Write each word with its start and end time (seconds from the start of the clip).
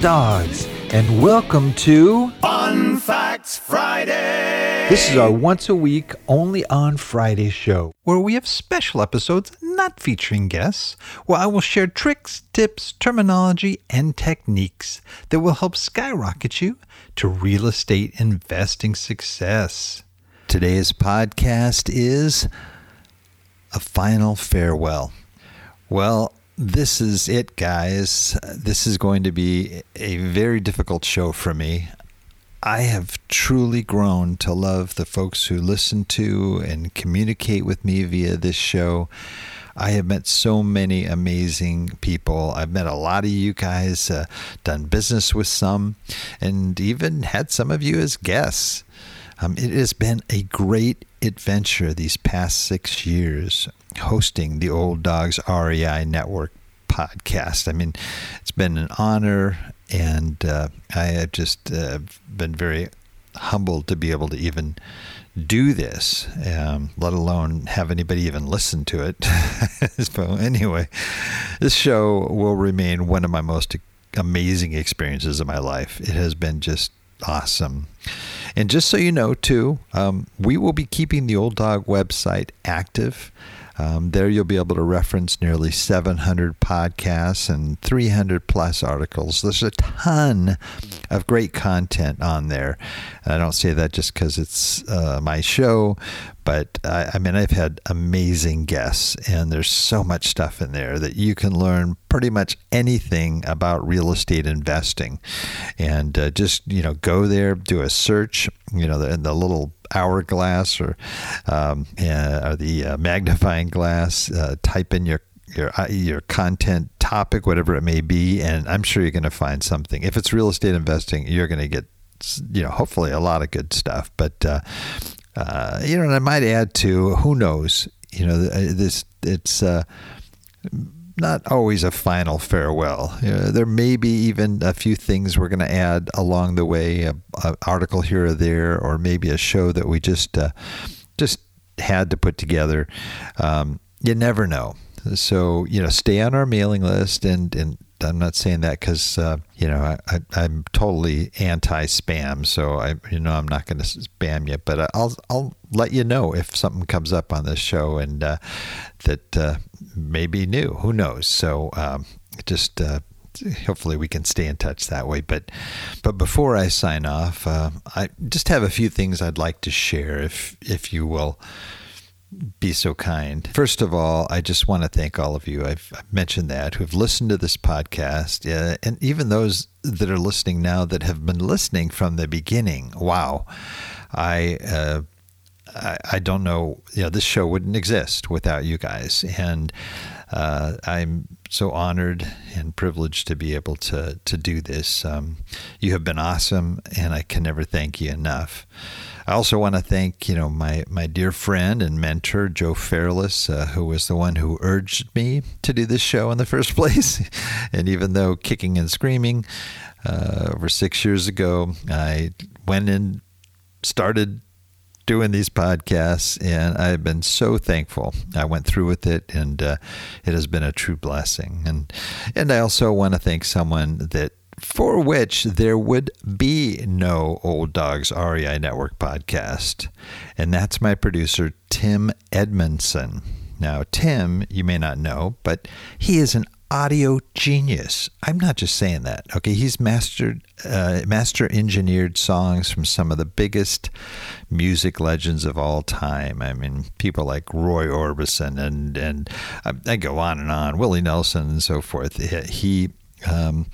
dogs, 0.00 0.68
and 0.90 1.20
welcome 1.20 1.74
to 1.74 2.30
Fun 2.40 2.98
Facts 2.98 3.58
Friday. 3.58 4.86
This 4.88 5.10
is 5.10 5.16
our 5.16 5.30
once 5.30 5.68
a 5.68 5.74
week, 5.74 6.12
only 6.28 6.64
on 6.66 6.96
Friday 6.96 7.50
show, 7.50 7.90
where 8.04 8.20
we 8.20 8.34
have 8.34 8.46
special 8.46 9.02
episodes 9.02 9.56
not 9.60 9.98
featuring 9.98 10.46
guests, 10.46 10.96
where 11.26 11.40
I 11.40 11.46
will 11.46 11.60
share 11.60 11.88
tricks, 11.88 12.42
tips, 12.52 12.92
terminology, 12.92 13.80
and 13.90 14.16
techniques 14.16 15.00
that 15.30 15.40
will 15.40 15.54
help 15.54 15.74
skyrocket 15.74 16.60
you 16.60 16.78
to 17.16 17.26
real 17.26 17.66
estate 17.66 18.20
investing 18.20 18.94
success. 18.94 20.04
Today's 20.46 20.92
podcast 20.92 21.90
is 21.92 22.48
a 23.74 23.80
final 23.80 24.36
farewell. 24.36 25.12
Well, 25.90 26.34
this 26.58 27.00
is 27.00 27.28
it, 27.28 27.54
guys. 27.54 28.36
This 28.52 28.84
is 28.84 28.98
going 28.98 29.22
to 29.22 29.30
be 29.30 29.82
a 29.94 30.16
very 30.16 30.58
difficult 30.58 31.04
show 31.04 31.30
for 31.30 31.54
me. 31.54 31.88
I 32.64 32.80
have 32.80 33.16
truly 33.28 33.82
grown 33.82 34.36
to 34.38 34.52
love 34.52 34.96
the 34.96 35.06
folks 35.06 35.46
who 35.46 35.58
listen 35.58 36.04
to 36.06 36.60
and 36.66 36.92
communicate 36.92 37.64
with 37.64 37.84
me 37.84 38.02
via 38.02 38.36
this 38.36 38.56
show. 38.56 39.08
I 39.76 39.90
have 39.90 40.06
met 40.06 40.26
so 40.26 40.64
many 40.64 41.04
amazing 41.04 41.90
people. 42.00 42.50
I've 42.50 42.72
met 42.72 42.88
a 42.88 42.94
lot 42.94 43.22
of 43.22 43.30
you 43.30 43.54
guys, 43.54 44.10
uh, 44.10 44.24
done 44.64 44.86
business 44.86 45.32
with 45.32 45.46
some, 45.46 45.94
and 46.40 46.78
even 46.80 47.22
had 47.22 47.52
some 47.52 47.70
of 47.70 47.84
you 47.84 48.00
as 48.00 48.16
guests. 48.16 48.82
Um, 49.40 49.52
it 49.52 49.70
has 49.70 49.92
been 49.92 50.22
a 50.28 50.42
great 50.42 51.04
adventure 51.22 51.94
these 51.94 52.16
past 52.16 52.58
six 52.58 53.06
years 53.06 53.68
hosting 53.96 54.58
the 54.58 54.70
Old 54.70 55.02
Dogs 55.02 55.40
REI 55.48 56.04
Network 56.04 56.52
podcast. 56.88 57.68
I 57.68 57.72
mean, 57.72 57.94
it's 58.40 58.50
been 58.50 58.76
an 58.76 58.88
honor, 58.98 59.72
and 59.90 60.44
uh, 60.44 60.68
I 60.94 61.04
have 61.04 61.32
just 61.32 61.72
uh, 61.72 62.00
been 62.34 62.54
very 62.54 62.88
humbled 63.36 63.86
to 63.86 63.96
be 63.96 64.10
able 64.10 64.28
to 64.28 64.36
even 64.36 64.76
do 65.46 65.72
this, 65.72 66.26
um, 66.46 66.90
let 66.96 67.12
alone 67.12 67.66
have 67.66 67.90
anybody 67.90 68.22
even 68.22 68.46
listen 68.46 68.84
to 68.86 69.02
it. 69.04 69.24
so, 70.04 70.36
anyway, 70.36 70.88
this 71.60 71.74
show 71.74 72.26
will 72.28 72.56
remain 72.56 73.06
one 73.06 73.24
of 73.24 73.30
my 73.30 73.40
most 73.40 73.76
amazing 74.16 74.72
experiences 74.72 75.40
of 75.40 75.46
my 75.46 75.58
life. 75.58 76.00
It 76.00 76.14
has 76.14 76.34
been 76.34 76.60
just 76.60 76.90
awesome. 77.26 77.86
And 78.56 78.70
just 78.70 78.88
so 78.88 78.96
you 78.96 79.12
know, 79.12 79.34
too, 79.34 79.78
um, 79.92 80.26
we 80.38 80.56
will 80.56 80.72
be 80.72 80.86
keeping 80.86 81.26
the 81.26 81.36
Old 81.36 81.54
Dog 81.54 81.86
website 81.86 82.50
active. 82.64 83.30
Um, 83.78 84.10
there 84.10 84.28
you'll 84.28 84.44
be 84.44 84.56
able 84.56 84.74
to 84.76 84.82
reference 84.82 85.40
nearly 85.40 85.70
700 85.70 86.60
podcasts 86.60 87.48
and 87.48 87.80
300 87.80 88.46
plus 88.46 88.82
articles. 88.82 89.42
There's 89.42 89.62
a 89.62 89.70
ton 89.70 90.58
of 91.10 91.26
great 91.26 91.52
content 91.52 92.20
on 92.20 92.48
there. 92.48 92.76
And 93.24 93.34
I 93.34 93.38
don't 93.38 93.52
say 93.52 93.72
that 93.72 93.92
just 93.92 94.14
because 94.14 94.36
it's 94.36 94.86
uh, 94.88 95.20
my 95.22 95.40
show, 95.40 95.96
but 96.48 96.78
I, 96.82 97.10
I, 97.12 97.18
mean, 97.18 97.36
I've 97.36 97.50
had 97.50 97.78
amazing 97.84 98.64
guests, 98.64 99.16
and 99.28 99.52
there's 99.52 99.70
so 99.70 100.02
much 100.02 100.28
stuff 100.28 100.62
in 100.62 100.72
there 100.72 100.98
that 100.98 101.14
you 101.14 101.34
can 101.34 101.52
learn 101.52 101.98
pretty 102.08 102.30
much 102.30 102.56
anything 102.72 103.44
about 103.46 103.86
real 103.86 104.10
estate 104.10 104.46
investing. 104.46 105.20
And 105.78 106.18
uh, 106.18 106.30
just, 106.30 106.62
you 106.66 106.82
know, 106.82 106.94
go 106.94 107.26
there, 107.26 107.54
do 107.54 107.82
a 107.82 107.90
search, 107.90 108.48
you 108.72 108.88
know, 108.88 108.98
the, 108.98 109.14
the 109.18 109.34
little 109.34 109.74
hourglass 109.94 110.80
or, 110.80 110.96
um, 111.46 111.86
or 111.98 112.56
the 112.56 112.84
uh, 112.84 112.96
magnifying 112.96 113.68
glass, 113.68 114.30
uh, 114.30 114.56
type 114.62 114.92
in 114.94 115.06
your 115.06 115.20
your 115.56 115.70
uh, 115.80 115.86
your 115.88 116.20
content 116.22 116.90
topic, 116.98 117.46
whatever 117.46 117.74
it 117.74 117.82
may 117.82 118.00
be, 118.00 118.42
and 118.42 118.68
I'm 118.68 118.82
sure 118.82 119.02
you're 119.02 119.12
going 119.12 119.22
to 119.22 119.30
find 119.30 119.62
something. 119.62 120.02
If 120.02 120.16
it's 120.16 120.32
real 120.32 120.48
estate 120.48 120.74
investing, 120.74 121.26
you're 121.26 121.48
going 121.48 121.60
to 121.60 121.68
get 121.68 121.86
you 122.52 122.62
know 122.62 122.70
hopefully 122.70 123.10
a 123.10 123.20
lot 123.20 123.42
of 123.42 123.50
good 123.50 123.72
stuff. 123.72 124.10
But 124.16 124.44
uh, 124.44 124.60
uh, 125.36 125.80
you 125.84 125.96
know, 125.96 126.04
and 126.04 126.14
I 126.14 126.18
might 126.18 126.42
add 126.42 126.74
to 126.74 127.16
who 127.16 127.34
knows, 127.34 127.88
you 128.12 128.26
know, 128.26 128.34
uh, 128.34 128.72
this 128.72 129.04
it's. 129.22 129.62
Not 131.20 131.50
always 131.50 131.82
a 131.82 131.90
final 131.90 132.38
farewell. 132.38 133.18
You 133.22 133.30
know, 133.30 133.50
there 133.50 133.66
may 133.66 133.96
be 133.96 134.08
even 134.08 134.62
a 134.62 134.72
few 134.72 134.94
things 134.94 135.36
we're 135.36 135.48
going 135.48 135.58
to 135.58 135.72
add 135.72 136.10
along 136.14 136.54
the 136.54 136.64
way, 136.64 137.02
an 137.02 137.22
article 137.66 138.02
here 138.02 138.26
or 138.26 138.34
there, 138.34 138.78
or 138.78 138.98
maybe 138.98 139.30
a 139.30 139.36
show 139.36 139.72
that 139.72 139.86
we 139.86 139.98
just 139.98 140.38
uh, 140.38 140.50
just 141.16 141.40
had 141.78 142.10
to 142.10 142.16
put 142.16 142.38
together. 142.38 142.86
Um, 143.38 143.80
you 144.00 144.14
never 144.14 144.46
know. 144.46 144.74
So 145.14 145.64
you 145.66 145.82
know, 145.82 145.88
stay 145.88 146.20
on 146.20 146.34
our 146.34 146.46
mailing 146.46 146.82
list, 146.82 147.24
and 147.24 147.54
and 147.54 147.78
I'm 148.00 148.18
not 148.18 148.34
saying 148.34 148.60
that 148.60 148.78
because 148.78 149.18
uh, 149.18 149.38
you 149.56 149.66
know 149.66 149.96
I, 150.08 150.20
I, 150.36 150.44
am 150.44 150.64
totally 150.72 151.30
anti-spam, 151.38 152.46
so 152.46 152.78
I 152.78 152.94
you 153.10 153.18
know 153.18 153.32
I'm 153.32 153.48
not 153.48 153.66
going 153.66 153.78
to 153.78 153.84
spam 153.84 154.48
you, 154.48 154.58
but 154.58 154.90
I'll 154.94 155.16
I'll 155.28 155.54
let 155.72 155.92
you 155.92 156.04
know 156.04 156.34
if 156.34 156.54
something 156.54 156.86
comes 156.86 157.12
up 157.12 157.32
on 157.32 157.44
this 157.44 157.58
show 157.58 157.98
and 157.98 158.22
uh, 158.22 158.36
that 159.04 159.36
uh, 159.36 159.56
may 159.98 160.26
be 160.26 160.46
new. 160.46 160.74
Who 160.80 160.92
knows? 160.92 161.26
So 161.26 161.70
um, 161.74 162.06
just 162.46 162.80
uh, 162.80 163.00
hopefully 163.66 163.96
we 163.96 164.08
can 164.08 164.24
stay 164.24 164.46
in 164.46 164.56
touch 164.56 164.86
that 164.88 165.06
way. 165.06 165.20
But 165.20 165.50
but 166.02 166.12
before 166.12 166.56
I 166.56 166.68
sign 166.68 167.06
off, 167.06 167.46
uh, 167.46 167.70
I 167.94 168.08
just 168.28 168.48
have 168.48 168.62
a 168.62 168.70
few 168.70 168.88
things 168.88 169.20
I'd 169.20 169.38
like 169.38 169.60
to 169.62 169.70
share, 169.70 170.20
if 170.20 170.56
if 170.62 170.92
you 170.92 171.06
will 171.06 171.38
be 172.60 172.72
so 172.72 172.94
kind. 172.94 173.48
First 173.54 173.80
of 173.80 173.94
all, 173.94 174.26
I 174.30 174.42
just 174.42 174.68
want 174.68 174.82
to 174.82 174.88
thank 174.88 175.18
all 175.18 175.34
of 175.34 175.46
you. 175.46 175.64
I've, 175.64 175.90
mentioned 176.12 176.50
that 176.50 176.74
who 176.74 176.84
have 176.84 176.92
listened 176.92 177.30
to 177.30 177.38
this 177.38 177.56
podcast, 177.56 178.46
uh, 178.46 178.76
and 178.82 179.02
even 179.02 179.30
those 179.30 179.68
that 179.82 180.10
are 180.10 180.18
listening 180.18 180.60
now 180.60 180.84
that 180.84 181.02
have 181.02 181.24
been 181.24 181.38
listening 181.38 181.88
from 181.88 182.16
the 182.16 182.28
beginning. 182.28 182.92
Wow, 182.96 183.46
I. 184.12 184.58
Uh, 184.66 185.02
I, 185.78 185.98
I 186.12 186.18
don't 186.18 186.42
know, 186.42 186.82
you 186.92 187.02
know, 187.02 187.10
this 187.10 187.24
show 187.24 187.46
wouldn't 187.46 187.76
exist 187.76 188.30
without 188.30 188.64
you 188.64 188.78
guys. 188.78 189.24
And 189.38 189.72
uh, 190.30 190.76
I'm 190.84 191.28
so 191.48 191.70
honored 191.70 192.26
and 192.54 192.76
privileged 192.76 193.26
to 193.28 193.36
be 193.36 193.54
able 193.54 193.76
to, 193.76 194.20
to 194.24 194.36
do 194.36 194.60
this. 194.60 195.04
Um, 195.04 195.38
you 195.80 195.92
have 195.92 196.04
been 196.04 196.18
awesome, 196.18 196.80
and 196.96 197.14
I 197.14 197.22
can 197.22 197.42
never 197.42 197.64
thank 197.64 198.00
you 198.00 198.10
enough. 198.10 198.66
I 199.26 199.32
also 199.32 199.58
want 199.58 199.74
to 199.74 199.80
thank, 199.80 200.28
you 200.28 200.34
know, 200.34 200.48
my, 200.48 200.84
my 200.88 201.06
dear 201.06 201.32
friend 201.32 201.82
and 201.82 202.00
mentor, 202.00 202.48
Joe 202.48 202.74
Fairless, 202.74 203.48
uh, 203.48 203.66
who 203.66 203.84
was 203.84 204.08
the 204.08 204.16
one 204.16 204.36
who 204.36 204.58
urged 204.60 205.14
me 205.14 205.42
to 205.62 205.72
do 205.72 205.86
this 205.86 206.00
show 206.00 206.30
in 206.30 206.38
the 206.38 206.46
first 206.46 206.74
place. 206.76 207.22
and 207.72 207.88
even 207.88 208.12
though 208.12 208.36
kicking 208.36 208.76
and 208.78 208.90
screaming 208.90 209.44
uh, 210.04 210.50
over 210.54 210.68
six 210.68 211.04
years 211.04 211.26
ago, 211.26 211.74
I 211.90 212.32
went 212.66 212.88
and 212.88 213.20
started 213.82 214.40
doing 215.08 215.30
these 215.30 215.48
podcasts, 215.48 216.38
and 216.44 216.76
I've 216.76 217.02
been 217.02 217.22
so 217.22 217.56
thankful. 217.56 218.14
I 218.36 218.44
went 218.44 218.66
through 218.66 218.84
with 218.84 219.06
it, 219.06 219.24
and 219.34 219.60
uh, 219.60 219.76
it 220.24 220.34
has 220.34 220.46
been 220.46 220.62
a 220.62 220.70
true 220.70 220.96
blessing. 220.96 221.62
And 221.66 221.90
and 222.36 222.52
I 222.52 222.58
also 222.58 222.92
want 222.92 223.14
to 223.14 223.18
thank 223.18 223.44
someone 223.44 223.98
that 224.10 224.32
for 224.60 225.02
which 225.02 225.44
there 225.44 225.78
would 225.78 226.10
be 226.36 226.84
no 226.86 227.40
Old 227.42 227.72
Dogs 227.72 228.12
REI 228.12 228.58
Network 228.58 228.98
podcast. 228.98 229.88
And 230.36 230.52
that's 230.52 230.80
my 230.80 230.94
producer, 230.94 231.54
Tim 231.70 232.10
Edmondson. 232.30 233.22
Now, 233.58 233.84
Tim, 233.90 234.44
you 234.50 234.62
may 234.62 234.78
not 234.78 234.98
know, 234.98 235.36
but 235.42 235.66
he 235.98 236.18
is 236.18 236.34
an 236.34 236.44
audio 236.70 237.18
genius. 237.34 238.10
I'm 238.22 238.38
not 238.38 238.56
just 238.56 238.76
saying 238.76 239.02
that. 239.02 239.26
Okay, 239.34 239.54
he's 239.54 239.80
mastered, 239.80 240.42
uh, 240.64 241.02
master 241.06 241.50
engineered 241.50 242.18
songs 242.18 242.70
from 242.70 242.84
some 242.84 243.10
of 243.10 243.18
the 243.18 243.24
biggest 243.24 243.90
music 244.50 245.00
legends 245.00 245.44
of 245.44 245.56
all 245.56 245.82
time. 245.82 246.42
I 246.42 246.52
mean, 246.52 246.84
people 246.98 247.24
like 247.24 247.52
Roy 247.54 247.86
Orbison 247.86 248.58
and 248.58 248.96
and 248.96 249.30
I, 249.64 249.72
I 249.86 249.96
go 249.96 250.18
on 250.18 250.38
and 250.38 250.50
on, 250.50 250.78
Willie 250.78 251.00
Nelson 251.00 251.48
and 251.48 251.62
so 251.62 251.80
forth. 251.80 252.16
He 252.48 252.90
um, 253.26 253.66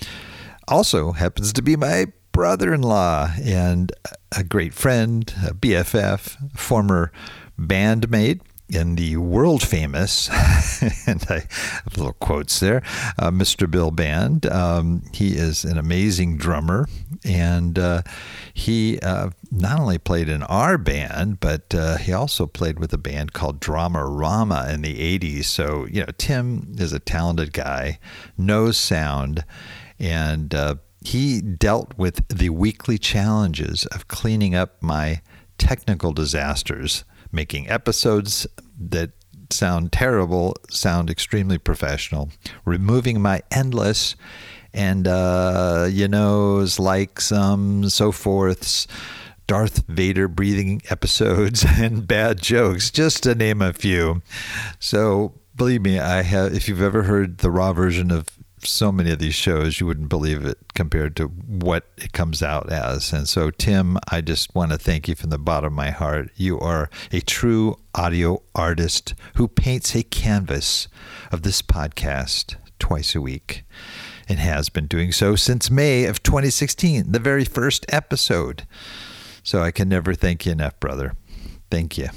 also 0.69 1.13
happens 1.13 1.53
to 1.55 1.63
be 1.63 1.77
my 1.77 2.07
brother 2.33 2.75
in 2.75 2.83
law 2.83 3.31
and 3.43 3.93
a 4.37 4.43
great 4.45 4.75
friend, 4.75 5.33
a 5.47 5.55
BFF, 5.55 6.59
former 6.59 7.13
bandmate. 7.59 8.41
In 8.75 8.97
the 8.97 9.17
world 9.17 9.63
famous, 9.63 10.29
and 11.07 11.25
I 11.29 11.45
have 11.85 11.97
little 11.97 12.15
quotes 12.15 12.59
there, 12.61 12.83
uh, 13.19 13.31
Mr. 13.31 13.71
Bill 13.71 13.91
Band. 13.91 14.47
Um, 14.47 15.03
he 15.13 15.37
is 15.37 15.65
an 15.65 15.79
amazing 15.79 16.37
drummer, 16.37 16.89
and 17.25 17.79
uh, 17.79 18.03
he 18.53 18.99
uh, 19.01 19.31
not 19.53 19.79
only 19.79 19.99
played 19.99 20.29
in 20.29 20.43
our 20.45 20.77
band, 20.77 21.41
but 21.41 21.75
uh, 21.75 21.97
he 21.99 22.13
also 22.13 22.47
played 22.47 22.79
with 22.79 22.93
a 22.93 22.99
band 22.99 23.33
called 23.33 23.61
Dramarama 23.61 24.73
in 24.73 24.83
the 24.83 25.19
80s. 25.19 25.45
So, 25.45 25.87
you 25.87 26.01
know, 26.01 26.13
Tim 26.19 26.75
is 26.79 26.93
a 26.93 26.99
talented 26.99 27.53
guy, 27.53 27.99
knows 28.37 28.77
sound, 28.77 29.45
and 29.99 30.55
uh, 30.55 30.77
he 31.05 31.41
dealt 31.41 31.97
with 31.97 32.27
the 32.29 32.51
weekly 32.51 32.99
challenges 32.99 33.87
of 33.87 34.09
cleaning 34.09 34.55
up 34.55 34.83
my 34.83 35.21
technical 35.59 36.13
disasters, 36.13 37.05
making 37.31 37.69
episodes 37.69 38.47
that 38.79 39.11
sound 39.51 39.93
terrible 39.93 40.57
sound 40.71 41.11
extremely 41.11 41.59
professional, 41.59 42.31
removing 42.65 43.21
my 43.21 43.43
endless 43.51 44.17
and 44.73 45.07
uh, 45.07 45.87
you 45.89 46.09
knows, 46.09 46.79
like 46.79 47.21
some 47.21 47.89
so 47.89 48.13
forths. 48.13 48.87
Darth 49.47 49.87
Vader 49.89 50.27
breathing 50.27 50.81
episodes 50.91 51.65
and 51.67 52.09
bad 52.09 52.41
jokes, 52.41 52.91
just 52.91 53.23
to 53.25 53.35
name 53.35 53.61
a 53.61 53.73
few. 53.73 54.23
So 54.79 55.35
believe 55.55 55.83
me, 55.83 55.99
I 55.99 56.23
have. 56.23 56.55
If 56.55 56.69
you've 56.69 56.83
ever 56.83 57.03
heard 57.03 57.39
the 57.39 57.51
raw 57.51 57.73
version 57.73 58.11
of 58.11 58.27
so 58.67 58.91
many 58.93 59.11
of 59.11 59.19
these 59.19 59.35
shows, 59.35 59.81
you 59.81 59.87
wouldn't 59.87 60.09
believe 60.09 60.45
it 60.45 60.59
compared 60.75 61.17
to 61.17 61.27
what 61.27 61.89
it 61.97 62.13
comes 62.13 62.43
out 62.43 62.71
as. 62.73 63.13
And 63.13 63.29
so, 63.29 63.51
Tim, 63.51 63.99
I 64.09 64.21
just 64.21 64.55
want 64.55 64.73
to 64.73 64.79
thank 64.79 65.09
you 65.09 65.15
from 65.15 65.31
the 65.31 65.39
bottom 65.39 65.69
of 65.69 65.73
my 65.73 65.91
heart. 65.91 66.31
You 66.37 66.59
are 66.61 66.91
a 67.13 67.21
true 67.21 67.77
audio 67.95 68.43
artist 68.55 69.15
who 69.37 69.49
paints 69.49 69.95
a 69.95 70.03
canvas 70.03 70.89
of 71.31 71.43
this 71.43 71.63
podcast 71.63 72.57
twice 72.79 73.15
a 73.15 73.21
week 73.21 73.65
and 74.29 74.39
has 74.39 74.69
been 74.69 74.87
doing 74.87 75.13
so 75.13 75.37
since 75.37 75.71
May 75.71 76.05
of 76.05 76.23
2016, 76.23 77.13
the 77.13 77.19
very 77.19 77.45
first 77.45 77.87
episode. 77.89 78.67
So, 79.43 79.63
I 79.63 79.71
can 79.71 79.89
never 79.89 80.15
thank 80.15 80.47
you 80.47 80.53
enough, 80.53 80.79
brother. 80.81 81.15
Thank 81.71 81.99
you. 81.99 82.09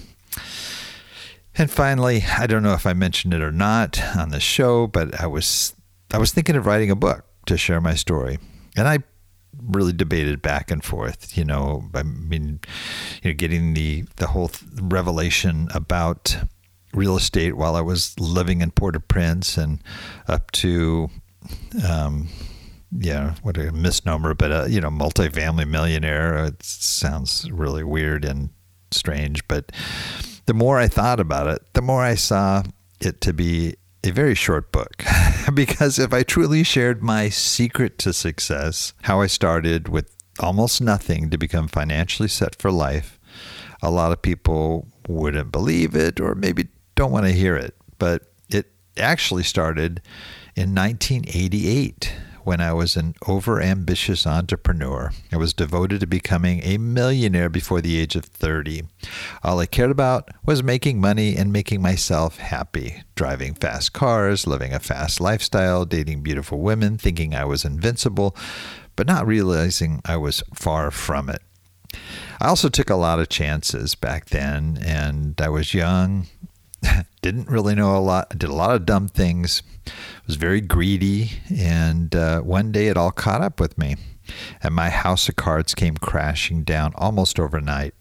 And 1.58 1.72
finally, 1.72 2.24
I 2.38 2.46
don't 2.46 2.62
know 2.62 2.74
if 2.74 2.86
I 2.86 2.94
mentioned 2.94 3.34
it 3.34 3.42
or 3.42 3.52
not 3.52 4.00
on 4.16 4.30
the 4.30 4.40
show, 4.40 4.86
but 4.86 5.20
I 5.20 5.26
was 5.26 5.74
I 6.12 6.18
was 6.18 6.32
thinking 6.32 6.56
of 6.56 6.66
writing 6.66 6.92
a 6.92 6.96
book 6.96 7.26
to 7.48 7.58
share 7.58 7.82
my 7.82 7.96
story, 7.96 8.40
and 8.76 8.88
I 8.88 9.00
really 9.62 9.94
debated 9.94 10.42
back 10.42 10.72
and 10.72 10.84
forth. 10.84 11.38
You 11.38 11.46
know, 11.46 11.90
I 11.94 12.04
mean, 12.04 12.60
you 13.24 13.32
know, 13.32 13.36
getting 13.36 13.74
the 13.74 14.06
the 14.18 14.28
whole 14.28 14.52
revelation 14.82 15.68
about 15.74 16.38
real 16.94 17.18
estate 17.18 17.58
while 17.58 17.76
I 17.76 17.82
was 17.82 18.18
living 18.20 18.62
in 18.62 18.72
Port-au-Prince 18.72 19.58
and 19.58 19.84
up 20.28 20.52
to, 20.52 21.10
um, 21.88 22.30
yeah, 22.92 23.36
what 23.44 23.58
a 23.58 23.72
misnomer, 23.72 24.34
but 24.34 24.52
a 24.52 24.70
you 24.70 24.82
know, 24.82 24.90
multifamily 24.90 25.68
millionaire. 25.68 26.46
It 26.46 26.64
sounds 26.64 27.50
really 27.52 27.84
weird 27.84 28.26
and 28.26 28.50
strange, 28.92 29.48
but 29.48 29.72
the 30.46 30.54
more 30.54 30.80
I 30.80 30.88
thought 30.88 31.20
about 31.20 31.48
it, 31.48 31.62
the 31.74 31.82
more 31.82 32.02
I 32.02 32.16
saw 32.16 32.64
it 33.02 33.20
to 33.22 33.34
be 33.34 33.76
a 34.04 34.12
very 34.12 34.36
short 34.36 34.72
book 34.72 35.04
because 35.54 36.00
if 36.00 36.14
I 36.14 36.24
truly 36.24 36.64
shared 36.64 37.04
my 37.04 37.30
secret 37.30 37.98
to 38.00 38.14
success, 38.14 38.94
how 39.04 39.22
I 39.22 39.28
started 39.28 39.90
with 39.90 40.16
almost 40.40 40.82
nothing 40.82 41.30
to 41.30 41.38
become 41.38 41.68
financially 41.68 42.30
set 42.30 42.56
for 42.56 42.72
life, 42.72 43.20
a 43.82 43.92
lot 43.92 44.12
of 44.12 44.22
people 44.22 44.88
wouldn't 45.08 45.52
believe 45.52 45.96
it 45.96 46.20
or 46.20 46.36
maybe 46.36 46.68
don't 46.96 47.12
want 47.12 47.26
to 47.26 47.32
hear 47.32 47.56
it. 47.56 47.76
But 48.00 48.32
it 48.50 48.72
actually 48.98 49.44
started 49.44 50.02
in 50.56 50.74
1988 50.74 52.14
when 52.48 52.62
I 52.62 52.72
was 52.72 52.96
an 52.96 53.14
overambitious 53.24 54.26
entrepreneur. 54.26 55.12
I 55.34 55.36
was 55.36 55.54
devoted 55.54 56.00
to 56.00 56.08
becoming 56.08 56.62
a 56.64 56.78
millionaire 56.78 57.50
before 57.50 57.82
the 57.82 58.00
age 58.00 58.16
of 58.16 58.24
30. 58.24 58.84
All 59.44 59.60
I 59.60 59.66
cared 59.66 59.92
about 59.92 60.30
was 60.46 60.64
making 60.64 61.02
money 61.02 61.36
and 61.36 61.52
making 61.52 61.82
myself 61.82 62.38
happy, 62.38 63.04
driving 63.16 63.54
fast 63.54 63.92
cars, 63.92 64.48
living 64.48 64.74
a 64.74 64.80
fast 64.80 65.20
lifestyle, 65.20 65.84
dating 65.84 66.24
beautiful 66.24 66.62
women, 66.62 66.98
thinking 66.98 67.36
I 67.36 67.44
was 67.44 67.66
invincible, 67.66 68.34
but 68.96 69.08
not 69.08 69.28
realizing 69.28 70.00
I 70.06 70.16
was 70.16 70.42
far 70.56 70.90
from 70.90 71.30
it. 71.30 71.42
I 72.40 72.48
also 72.48 72.70
took 72.70 72.90
a 72.90 72.96
lot 72.96 73.20
of 73.20 73.28
chances 73.28 73.94
back 73.94 74.28
then, 74.28 74.80
and 74.82 75.36
I 75.42 75.50
was 75.50 75.74
young, 75.74 76.28
didn't 77.22 77.50
really 77.50 77.76
know 77.76 77.96
a 77.96 78.00
lot, 78.00 78.30
did 78.38 78.50
a 78.50 78.54
lot 78.54 78.76
of 78.76 78.86
dumb 78.86 79.08
things, 79.08 79.64
was 80.26 80.36
very 80.36 80.62
greedy, 80.62 81.32
and 81.54 82.16
uh, 82.16 82.42
one 82.42 82.72
day 82.72 82.88
it 82.88 82.98
all 82.98 83.12
caught 83.12 83.42
up 83.42 83.60
with 83.60 83.78
me, 83.78 83.96
and 84.62 84.74
my 84.74 84.90
house 84.90 85.28
of 85.30 85.36
cards 85.36 85.74
came 85.76 85.98
crashing 85.98 86.64
down 86.64 86.94
almost 86.96 87.40
overnight. 87.40 87.94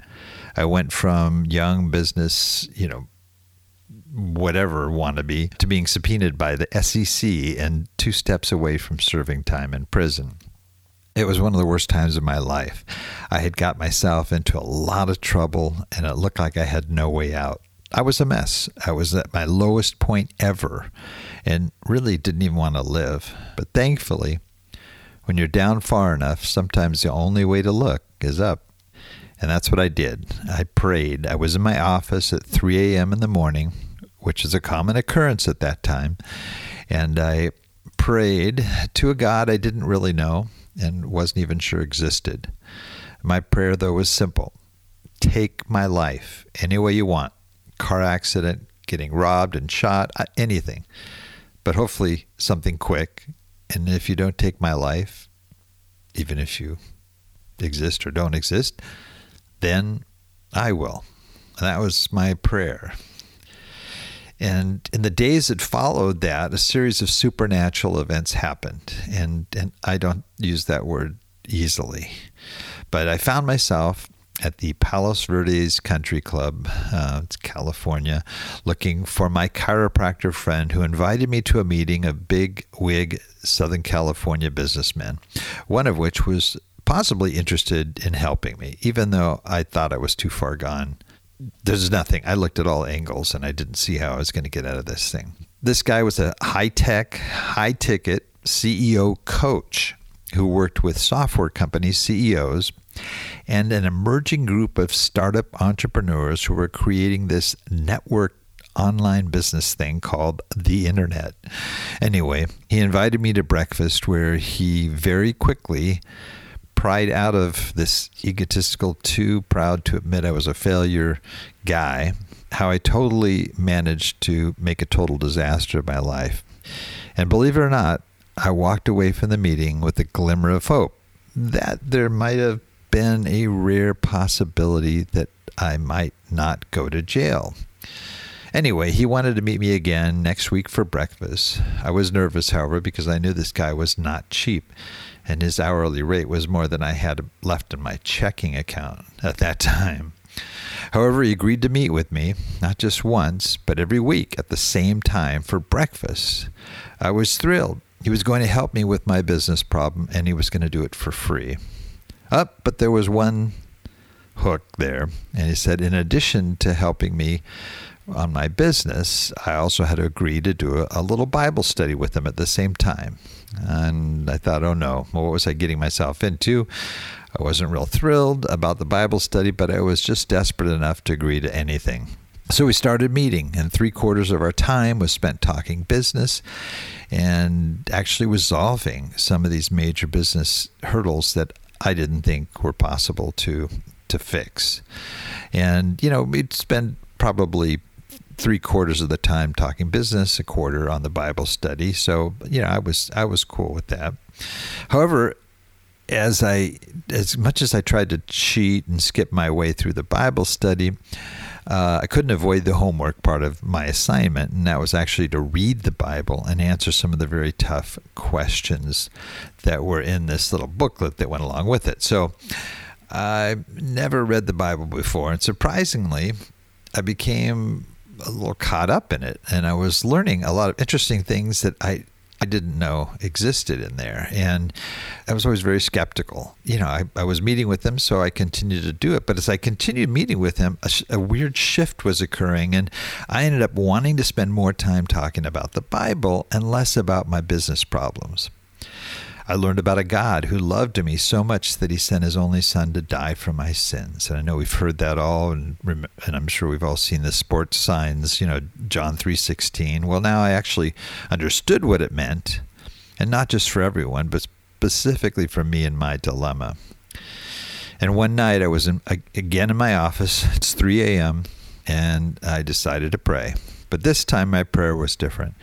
I 0.57 0.65
went 0.65 0.93
from 0.93 1.45
young 1.47 1.91
business, 1.91 2.69
you 2.75 2.89
know, 2.89 3.09
whatever 4.13 4.89
wannabe, 4.89 5.55
to 5.59 5.67
being 5.67 5.87
subpoenaed 5.87 6.39
by 6.39 6.57
the 6.57 6.69
SEC 6.83 7.29
and 7.59 7.89
two 7.99 8.13
steps 8.13 8.51
away 8.51 8.79
from 8.79 8.99
serving 8.99 9.45
time 9.45 9.75
in 9.75 9.87
prison. 9.87 10.37
It 11.15 11.27
was 11.27 11.41
one 11.41 11.55
of 11.55 11.59
the 11.59 11.67
worst 11.67 11.89
times 11.89 12.17
of 12.17 12.23
my 12.23 12.39
life. 12.39 12.85
I 13.31 13.39
had 13.39 13.57
got 13.57 13.79
myself 13.79 14.33
into 14.33 14.59
a 14.59 14.61
lot 14.61 15.09
of 15.09 15.21
trouble, 15.21 15.77
and 15.97 16.07
it 16.07 16.17
looked 16.17 16.39
like 16.39 16.57
I 16.57 16.65
had 16.65 16.91
no 16.91 17.09
way 17.09 17.35
out. 17.35 17.63
I 17.93 18.03
was 18.03 18.21
a 18.21 18.25
mess. 18.25 18.69
I 18.85 18.93
was 18.93 19.15
at 19.15 19.33
my 19.33 19.45
lowest 19.45 19.99
point 19.99 20.33
ever 20.39 20.91
and 21.45 21.71
really 21.87 22.17
didn't 22.17 22.43
even 22.43 22.57
want 22.57 22.75
to 22.75 22.83
live. 22.83 23.35
But 23.57 23.73
thankfully, 23.73 24.41
when 25.25 25.37
you're 25.37 25.49
down 25.49 25.81
far 25.81 26.15
enough, 26.15 26.45
sometimes 26.45 27.03
the 27.03 27.13
only 27.13 27.45
way 27.45 27.63
to 27.63 27.73
look 27.73 28.03
is 28.21 28.41
up. 28.41 28.71
And 29.41 29.51
that's 29.51 29.71
what 29.71 29.79
I 29.79 29.89
did. 29.89 30.27
I 30.51 30.65
prayed. 30.65 31.27
I 31.27 31.35
was 31.37 31.55
in 31.55 31.63
my 31.63 31.79
office 31.79 32.33
at 32.33 32.45
3 32.45 32.95
a.m. 32.95 33.13
in 33.13 33.21
the 33.21 33.29
morning, 33.29 33.73
which 34.19 34.45
is 34.45 34.55
a 34.55 34.61
common 34.61 34.97
occurrence 34.97 35.47
at 35.47 35.61
that 35.61 35.83
time. 35.83 36.17
And 36.89 37.19
I 37.19 37.51
prayed 37.99 38.65
to 38.95 39.11
a 39.11 39.15
God 39.15 39.51
I 39.51 39.59
didn't 39.59 39.85
really 39.85 40.13
know 40.13 40.49
and 40.81 41.07
wasn't 41.07 41.39
even 41.39 41.59
sure 41.59 41.81
existed. 41.81 42.53
My 43.23 43.41
prayer, 43.41 43.77
though, 43.77 43.93
was 43.93 44.09
simple 44.09 44.53
take 45.19 45.69
my 45.69 45.87
life 45.87 46.45
any 46.61 46.77
way 46.77 46.93
you 46.93 47.07
want 47.07 47.33
car 47.79 48.03
accident, 48.03 48.67
getting 48.87 49.13
robbed 49.13 49.57
and 49.57 49.71
shot, 49.71 50.11
uh, 50.17 50.25
anything. 50.37 50.87
But 51.65 51.75
hopefully 51.75 52.27
something 52.39 52.79
quick. 52.79 53.27
And 53.75 53.89
if 53.89 54.09
you 54.09 54.17
don't 54.17 54.39
take 54.39 54.61
my 54.61 54.73
life, 54.73 55.29
even 56.15 56.39
if 56.39 56.61
you 56.61 56.79
exist 57.59 58.07
or 58.07 58.11
don't 58.11 58.35
exist, 58.35 58.81
then 59.61 60.05
I 60.53 60.73
will. 60.73 61.05
And 61.59 61.67
that 61.67 61.81
was 61.81 62.13
my 62.13 62.35
prayer. 62.35 62.95
And 64.39 64.89
in 64.93 65.03
the 65.03 65.11
days 65.11 65.49
that 65.49 65.63
followed 65.63 66.21
that, 66.21 66.53
a 66.53 66.59
series 66.59 67.01
of 67.01 67.09
supernatural 67.09 67.99
events 67.99 68.35
happened. 68.35 68.95
And, 69.11 69.47
and 69.57 69.73
I 69.83 69.97
don't 69.97 70.25
use 70.39 70.67
that 70.67 70.85
word 70.85 71.19
easily. 71.49 72.11
But 72.91 73.09
I 73.09 73.17
found 73.17 73.47
myself 73.47 74.09
at 74.43 74.59
the 74.59 74.75
Palos 74.75 75.25
Verdes 75.25 75.81
Country 75.81 76.21
Club, 76.21 76.69
uh, 76.93 77.21
it's 77.25 77.37
California, 77.37 78.23
looking 78.65 79.05
for 79.05 79.29
my 79.29 79.49
chiropractor 79.49 80.33
friend 80.33 80.73
who 80.73 80.83
invited 80.83 81.29
me 81.29 81.43
to 81.43 81.61
a 81.61 81.65
meeting 81.65 82.05
of 82.05 82.29
big 82.29 82.67
wig 82.79 83.21
Southern 83.39 83.83
California 83.83 84.51
businessmen, 84.51 85.19
one 85.67 85.87
of 85.87 85.97
which 85.99 86.27
was 86.27 86.57
possibly 86.85 87.37
interested 87.37 88.05
in 88.05 88.15
helping 88.15 88.59
me, 88.59 88.77
even 88.83 89.11
though 89.11 89.41
I 89.45 89.63
thought 89.63 89.93
I 89.93 89.99
was 89.99 90.15
too 90.15 90.31
far 90.31 90.57
gone. 90.57 90.99
There's 91.65 91.91
nothing. 91.91 92.23
I 92.25 92.35
looked 92.35 92.59
at 92.59 92.67
all 92.67 92.87
angles 92.87 93.35
and 93.35 93.45
I 93.45 93.53
didn't 93.53 93.75
see 93.75 93.99
how 93.99 94.15
I 94.15 94.19
was 94.19 94.33
going 94.33 94.45
to 94.45 94.51
get 94.51 94.65
out 94.65 94.79
of 94.79 94.87
this 94.87 95.13
thing. 95.13 95.35
This 95.63 95.83
guy 95.83 96.03
was 96.03 96.19
a 96.19 96.35
high 96.43 96.69
tech, 96.69 97.15
high 97.15 97.73
ticket 97.73 98.29
CEO 98.45 99.17
coach 99.25 99.95
who 100.35 100.47
worked 100.47 100.83
with 100.83 100.99
software 100.99 101.49
companies, 101.49 101.99
CEOs, 101.99 102.73
and 103.47 103.73
an 103.73 103.85
emerging 103.85 104.47
group 104.47 104.79
of 104.79 104.93
startup 104.93 105.61
entrepreneurs 105.61 106.45
who 106.45 106.55
were 106.55 106.69
creating 106.69 107.29
this 107.29 107.55
network 107.71 108.35
online 108.75 109.27
business 109.27 109.75
thing 109.75 110.01
called 110.01 110.43
the 110.55 110.87
internet. 110.87 111.35
Anyway, 112.01 112.47
he 112.69 112.79
invited 112.79 113.21
me 113.21 113.33
to 113.33 113.43
breakfast 113.43 114.07
where 114.07 114.37
he 114.37 114.89
very 114.89 115.33
quickly 115.33 116.01
pried 116.75 117.11
out 117.11 117.35
of 117.35 117.73
this 117.75 118.11
egotistical, 118.25 118.95
too 119.03 119.43
proud 119.43 119.85
to 119.87 119.97
admit 119.97 120.25
I 120.25 120.31
was 120.31 120.47
a 120.47 120.55
failure 120.55 121.21
guy, 121.65 122.13
how 122.53 122.71
I 122.71 122.79
totally 122.79 123.51
managed 123.59 124.21
to 124.23 124.55
make 124.59 124.83
a 124.83 124.87
total 124.87 125.17
disaster 125.17 125.79
of 125.79 125.87
my 125.87 125.99
life. 125.99 126.45
And 127.17 127.31
believe 127.31 127.57
it 127.57 127.61
or 127.61 127.71
not, 127.71 128.03
I 128.39 128.51
walked 128.51 128.87
away 128.87 129.13
from 129.13 129.31
the 129.31 129.39
meeting 129.39 129.81
with 129.81 129.99
a 129.99 130.05
glimmer 130.05 130.51
of 130.51 130.67
hope 130.67 130.99
that 131.35 131.79
there 131.83 132.11
might 132.11 132.39
have 132.39 132.61
been 132.91 133.27
a 133.27 133.47
rare 133.47 133.95
possibility 133.95 135.03
that 135.05 135.31
I 135.57 135.79
might 135.79 136.13
not 136.31 136.71
go 136.71 136.91
to 136.91 137.01
jail. 137.01 137.55
Anyway, 138.53 138.91
he 138.91 139.07
wanted 139.07 139.37
to 139.37 139.43
meet 139.43 139.59
me 139.61 139.75
again 139.75 140.23
next 140.23 140.51
week 140.51 140.69
for 140.69 140.85
breakfast. 140.85 141.63
I 141.83 141.91
was 141.91 142.13
nervous, 142.13 142.51
however, 142.51 142.81
because 142.81 143.09
I 143.09 143.19
knew 143.19 143.33
this 143.33 143.53
guy 143.53 143.73
was 143.73 143.97
not 143.97 144.29
cheap, 144.29 144.71
and 145.27 145.41
his 145.41 145.59
hourly 145.59 146.03
rate 146.03 146.29
was 146.29 146.47
more 146.47 146.69
than 146.69 146.83
I 146.83 146.93
had 146.93 147.29
left 147.43 147.73
in 147.73 147.81
my 147.81 147.99
checking 148.05 148.55
account 148.55 149.07
at 149.23 149.39
that 149.39 149.59
time. 149.59 150.13
However, 150.93 151.23
he 151.23 151.33
agreed 151.33 151.63
to 151.63 151.71
meet 151.71 151.91
with 151.91 152.13
me, 152.13 152.35
not 152.61 152.77
just 152.77 153.03
once, 153.03 153.57
but 153.57 153.79
every 153.79 154.01
week 154.01 154.39
at 154.39 154.49
the 154.49 154.57
same 154.57 155.01
time 155.01 155.43
for 155.43 155.59
breakfast. 155.59 156.51
I 157.01 157.11
was 157.11 157.39
thrilled. 157.39 157.81
He 158.07 158.11
was 158.11 158.23
going 158.23 158.41
to 158.41 158.47
help 158.47 158.73
me 158.73 158.85
with 158.85 159.05
my 159.05 159.21
business 159.21 159.65
problem, 159.65 160.09
and 160.13 160.29
he 160.29 160.33
was 160.33 160.49
going 160.49 160.61
to 160.61 160.71
do 160.71 160.85
it 160.85 160.95
for 160.95 161.11
free. 161.11 161.57
Up, 162.31 162.55
oh, 162.55 162.61
but 162.63 162.79
there 162.79 162.93
was 162.93 163.09
one 163.09 163.51
hook 164.37 164.63
there. 164.79 165.09
And 165.35 165.49
he 165.49 165.57
said, 165.57 165.81
in 165.81 165.93
addition 165.93 166.55
to 166.59 166.73
helping 166.73 167.17
me 167.17 167.43
on 168.07 168.33
my 168.33 168.47
business, 168.47 169.33
I 169.45 169.55
also 169.55 169.83
had 169.83 169.97
to 169.97 170.05
agree 170.05 170.41
to 170.43 170.55
do 170.55 170.87
a, 170.89 171.03
little 171.03 171.27
Bible 171.27 171.65
study 171.65 171.97
with 171.97 172.17
him 172.17 172.29
at 172.29 172.37
the 172.37 172.47
same 172.47 172.77
time. 172.77 173.19
And 173.57 174.31
I 174.31 174.37
thought, 174.37 174.63
oh 174.63 174.75
no, 174.75 175.09
what 175.11 175.23
was 175.23 175.49
I 175.49 175.53
getting 175.53 175.81
myself 175.81 176.23
into? 176.23 176.69
I 177.37 177.43
wasn't 177.43 177.73
real 177.73 177.87
thrilled 177.87 178.47
about 178.49 178.79
the 178.79 178.85
Bible 178.85 179.19
study, 179.19 179.51
but 179.51 179.69
I 179.69 179.81
was 179.81 180.01
just 180.01 180.29
desperate 180.29 180.71
enough 180.71 181.03
to 181.03 181.13
agree 181.13 181.41
to 181.41 181.53
anything. 181.53 182.07
So 182.49 182.67
we 182.67 182.73
started 182.73 183.13
meeting, 183.13 183.55
and 183.57 183.73
three 183.73 183.91
quarters 183.91 184.31
of 184.31 184.41
our 184.41 184.53
time 184.53 185.01
was 185.01 185.11
spent 185.11 185.41
talking 185.41 185.83
business 185.83 186.43
and 187.11 187.89
actually 187.93 188.27
resolving 188.27 189.13
some 189.17 189.45
of 189.45 189.51
these 189.51 189.71
major 189.71 190.07
business 190.07 190.69
hurdles 190.85 191.35
that 191.35 191.59
I 191.81 191.93
didn't 191.93 192.23
think 192.23 192.63
were 192.63 192.73
possible 192.73 193.33
to 193.33 193.69
to 194.09 194.19
fix. 194.21 194.83
And 195.53 196.01
you 196.03 196.09
know, 196.09 196.23
we'd 196.23 196.53
spend 196.53 196.97
probably 197.19 197.81
three 198.37 198.61
quarters 198.61 199.01
of 199.01 199.09
the 199.09 199.17
time 199.17 199.53
talking 199.53 199.89
business, 199.89 200.39
a 200.39 200.45
quarter 200.45 200.89
on 200.89 201.03
the 201.03 201.11
Bible 201.11 201.47
study. 201.47 201.93
So 201.93 202.35
you 202.49 202.61
know, 202.61 202.69
I 202.69 202.79
was 202.79 203.11
I 203.17 203.25
was 203.25 203.43
cool 203.43 203.75
with 203.75 203.89
that. 203.89 204.15
However, 204.91 205.35
as 206.09 206.45
I 206.45 206.79
as 207.11 207.37
much 207.37 207.61
as 207.61 207.75
I 207.75 207.81
tried 207.81 208.11
to 208.11 208.19
cheat 208.19 208.87
and 208.87 209.03
skip 209.03 209.33
my 209.33 209.51
way 209.51 209.73
through 209.73 209.95
the 209.95 210.05
Bible 210.05 210.45
study, 210.45 210.93
uh, 211.67 212.01
I 212.03 212.07
couldn't 212.07 212.31
avoid 212.31 212.65
the 212.65 212.75
homework 212.75 213.23
part 213.23 213.43
of 213.43 213.65
my 213.65 213.87
assignment, 213.87 214.53
and 214.53 214.67
that 214.67 214.79
was 214.79 214.95
actually 214.95 215.29
to 215.29 215.41
read 215.41 215.81
the 215.81 215.91
Bible 215.91 216.45
and 216.49 216.61
answer 216.61 216.93
some 216.93 217.13
of 217.13 217.19
the 217.19 217.27
very 217.27 217.53
tough 217.53 217.99
questions 218.15 219.11
that 219.65 219.85
were 219.85 220.01
in 220.01 220.27
this 220.27 220.53
little 220.53 220.69
booklet 220.69 221.17
that 221.17 221.29
went 221.29 221.43
along 221.43 221.67
with 221.67 221.89
it. 221.89 222.03
So 222.03 222.33
I 223.11 223.57
never 223.75 224.25
read 224.25 224.47
the 224.47 224.53
Bible 224.53 224.87
before, 224.87 225.33
and 225.33 225.43
surprisingly, 225.43 226.33
I 226.95 227.01
became 227.01 227.87
a 228.25 228.31
little 228.31 228.55
caught 228.55 228.89
up 228.89 229.13
in 229.13 229.25
it, 229.25 229.41
and 229.51 229.67
I 229.67 229.73
was 229.73 230.05
learning 230.05 230.45
a 230.45 230.53
lot 230.53 230.71
of 230.71 230.81
interesting 230.81 231.23
things 231.23 231.63
that 231.63 231.75
I 231.81 232.05
I 232.41 232.45
didn't 232.45 232.79
know 232.79 233.11
existed 233.21 233.81
in 233.81 233.97
there. 233.97 234.29
And 234.31 234.73
I 235.27 235.33
was 235.33 235.47
always 235.47 235.63
very 235.63 235.81
skeptical. 235.81 236.57
You 236.65 236.79
know, 236.79 236.87
I, 236.87 237.05
I 237.15 237.25
was 237.25 237.41
meeting 237.41 237.67
with 237.67 237.85
him, 237.85 237.99
so 237.99 238.21
I 238.21 238.31
continued 238.31 238.83
to 238.83 238.93
do 238.93 239.15
it. 239.15 239.27
But 239.27 239.39
as 239.39 239.49
I 239.49 239.57
continued 239.57 240.11
meeting 240.11 240.39
with 240.39 240.59
him, 240.59 240.79
a, 240.83 240.91
a 241.11 241.19
weird 241.19 241.57
shift 241.57 242.05
was 242.05 242.21
occurring. 242.21 242.75
And 242.75 242.91
I 243.29 243.45
ended 243.45 243.63
up 243.63 243.75
wanting 243.75 244.17
to 244.19 244.25
spend 244.25 244.53
more 244.53 244.73
time 244.73 245.07
talking 245.07 245.47
about 245.47 245.73
the 245.73 245.81
Bible 245.81 246.47
and 246.53 246.71
less 246.71 246.97
about 246.97 247.29
my 247.29 247.41
business 247.41 247.85
problems. 247.85 248.51
I 249.49 249.55
learned 249.55 249.79
about 249.79 249.99
a 249.99 250.05
God 250.05 250.47
who 250.47 250.59
loved 250.59 251.03
me 251.05 251.17
so 251.17 251.45
much 251.45 251.77
that 251.77 251.93
he 251.93 251.99
sent 251.99 252.25
his 252.25 252.37
only 252.37 252.61
son 252.61 252.93
to 252.95 253.03
die 253.03 253.35
for 253.35 253.53
my 253.53 253.71
sins. 253.71 254.29
And 254.29 254.37
I 254.37 254.43
know 254.43 254.57
we've 254.57 254.73
heard 254.73 254.99
that 254.99 255.19
all, 255.19 255.53
and, 255.53 255.77
and 255.85 256.35
I'm 256.35 256.49
sure 256.49 256.69
we've 256.69 256.83
all 256.83 256.97
seen 256.97 257.23
the 257.23 257.31
sports 257.31 257.77
signs, 257.77 258.41
you 258.41 258.47
know, 258.47 258.61
John 258.89 259.17
3.16. 259.17 260.05
Well, 260.05 260.21
now 260.21 260.41
I 260.41 260.51
actually 260.51 260.95
understood 261.31 261.85
what 261.85 262.03
it 262.03 262.11
meant, 262.11 262.61
and 263.21 263.31
not 263.31 263.49
just 263.49 263.71
for 263.71 263.83
everyone, 263.83 264.27
but 264.27 264.47
specifically 264.77 265.47
for 265.47 265.63
me 265.63 265.85
and 265.85 265.97
my 265.97 266.17
dilemma. 266.17 266.77
And 268.01 268.17
one 268.17 268.35
night 268.35 268.63
I 268.63 268.67
was 268.67 268.89
in, 268.89 269.01
again 269.07 269.71
in 269.71 269.77
my 269.77 269.95
office. 269.95 270.45
It's 270.57 270.75
3 270.75 271.03
a.m., 271.03 271.45
and 271.87 272.41
I 272.43 272.63
decided 272.63 273.13
to 273.13 273.19
pray. 273.19 273.55
But 273.91 274.03
this 274.03 274.25
time 274.25 274.51
my 274.51 274.65
prayer 274.65 274.97
was 274.97 275.15
different. 275.15 275.55